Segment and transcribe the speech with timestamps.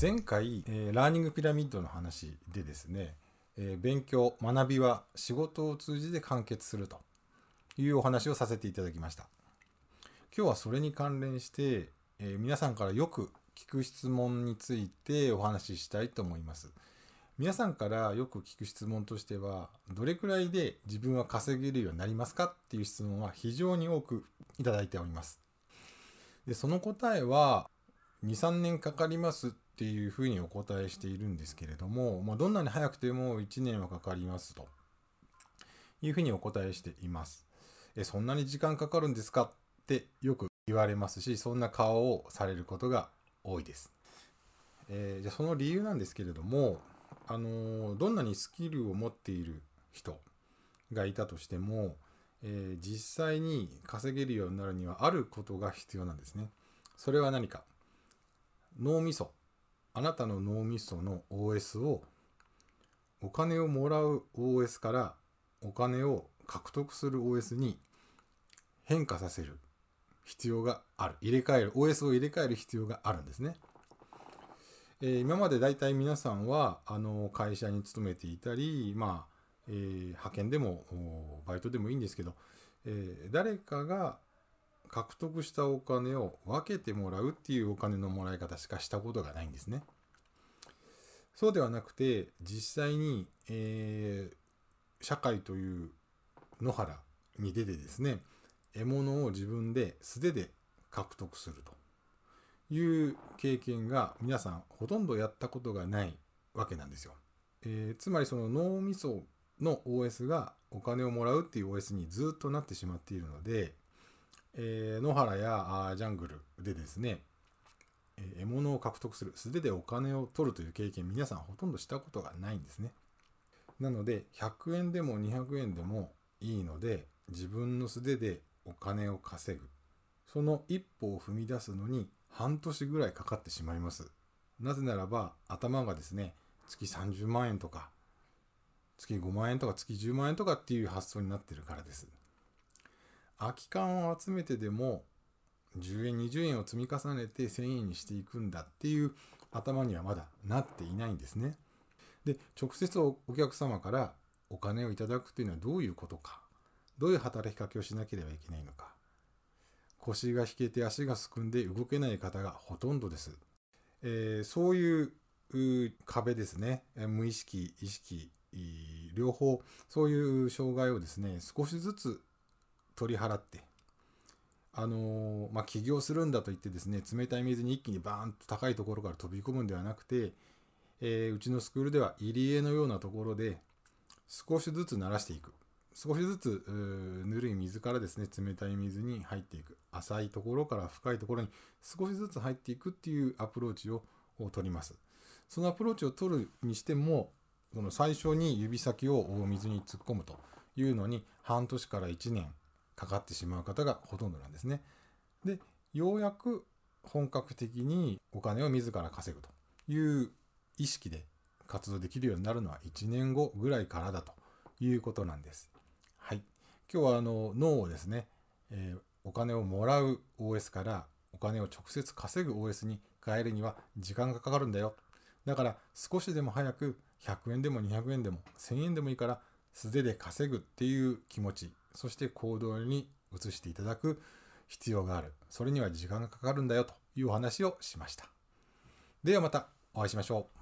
[0.00, 3.14] 前回、えーラーニングピラミッドの話でですね、
[3.56, 7.00] えー勉強、学びは仕事を通じて完結すると
[7.76, 9.26] いうお話をさせていただきました。
[10.36, 16.72] 今日はそれに関連して、えー皆さんからよく聞く質問についてお話ししたいと思います。
[17.38, 24.24] 皆さんからよく聞く質問としては、どれくらいで自分は稼げるようになりますかっていう質問は非常に多く
[24.58, 25.40] いただいております。
[26.46, 27.68] で、その答えは、
[28.24, 29.52] 2、3年かかります
[29.82, 34.68] っていうふうにお答えしているんですけれども、まあ、どんなに早くても1年はかかりますと
[36.00, 37.44] いうふうにお答えしています。
[37.96, 39.42] え、そんなに時間かかるんですか？
[39.42, 43.08] ってよく言われますし、そんな顔をされることが
[43.42, 43.92] 多いです。
[44.88, 46.80] えーじゃその理由なんですけれども、
[47.26, 50.20] あのーどんなにスキルを持っている人
[50.92, 51.96] がいたとしても、
[52.44, 56.50] えー実際に稼げるようになるにはあることが必要なんですね。
[56.96, 57.64] それは何か？
[58.80, 59.32] 脳みそ
[59.94, 62.02] あなたの脳みその OS を
[63.20, 65.14] お金をもらう OS から
[65.60, 67.78] お金を獲得する OS に
[68.84, 69.58] 変化させる
[70.24, 73.54] 必要がある入れ替える OS を入れ替える必要があるんですね。
[75.00, 79.34] えー今まで大体皆さんはあの会社に勤めていたり、まあ
[79.68, 82.34] えー派遣でもバイトでもいいんですけど、
[82.86, 84.18] えー誰かが
[84.92, 89.82] 獲得したお金を分けてもらうっていうお金のもらい方しかしたことがないんですね。
[91.34, 94.36] そうではなくて実際に、えー
[95.04, 95.90] 社会という
[96.60, 96.96] 野原
[97.40, 98.18] に出てですね
[98.72, 100.52] 獲物を自分で素手で
[100.90, 101.72] 獲得すると
[102.72, 106.16] いう経験が皆さんほとんどやったことがない
[106.54, 107.14] わけなんですよ。
[107.62, 109.24] えーつまりその脳みそ
[109.60, 113.74] の OS がお金をもらうっていう OS にずっとなってしまっているので、
[114.54, 117.20] えー野原やジャングルでですね、
[118.16, 122.92] えー獲物を獲得する素手でお金を取るという経験皆さんほとんどしたことがないんですね。
[123.80, 129.68] なので100円でも200円でもいいので自分の素手でお金を稼ぐ
[130.32, 134.10] その一歩を踏み出すのに半年ぐらいかかってしまいます。
[134.60, 136.34] なぜならば頭がですね
[136.68, 137.90] 月30万円とか
[138.98, 142.06] 月5万円とか月10万円とかっていう発想になってるからです。
[143.42, 145.02] 空き缶を集めてでも
[145.78, 149.12] 10円20円を積み重ねて1000円にしていくんだっていう
[149.50, 151.56] 頭にはまだなっていないんですね。
[152.24, 154.12] で直接お客様から
[154.48, 156.40] お金をいただくっていうのはどういうことか
[156.98, 158.94] どういう働きかけをしなければいけないのか
[159.98, 163.36] 腰が引けて足がすくんで動けない方がほとんどです。
[164.02, 165.12] えーそういう
[166.06, 168.30] 壁ですね無意識意識
[169.14, 172.20] 両方そういう障害をですね少しずつ
[172.94, 173.60] 取り払って
[174.74, 180.32] あのーまあ起業するんだと言ってですね冷たい水に一気にバーンと高いところから飛び込むんではなくて、
[181.00, 183.58] えーうちのスクールでは入り江のようなところで
[184.28, 185.52] 少しずつ慣らしていく。
[185.94, 186.64] 少しずつ
[187.26, 189.76] ぬるい水からですね冷たい水に入っていく。
[189.90, 191.48] 浅いところから深いところに
[191.82, 194.02] 少しずつ入っていくっていうアプローチを
[194.38, 194.94] を取ります。
[195.50, 197.30] そのアプローチを取るにしても
[197.74, 200.38] その最初に指先を水に突っ込むと
[200.76, 202.50] いうのに半年から1年
[202.96, 204.82] かかってしまう方がほとんどなんですね
[205.44, 205.58] で
[205.92, 206.64] ようやく
[207.02, 209.48] 本格的にお金を自ら稼ぐと
[209.92, 210.30] いう
[210.78, 211.24] 意識で
[211.66, 214.32] 活動できるようになるのは1年後ぐらいからだと
[214.80, 215.70] いうことなんです。
[216.18, 216.42] はい。
[216.92, 218.26] 今日はあの脳をですね、
[218.70, 224.94] えーお金をもらう OS からお金を直接稼ぐ OS に変えるには時間がかかるんだよ。
[225.46, 229.40] だから少しでも早く100円でも200円でも1000円でもいいから
[229.72, 234.20] 素手で稼ぐっていう気持ち、そして行動に移していただく
[234.68, 235.32] 必要がある。
[235.50, 238.26] それには時間がかかるんだよというお話をしました。
[239.24, 240.58] ではまたお会いしましょう。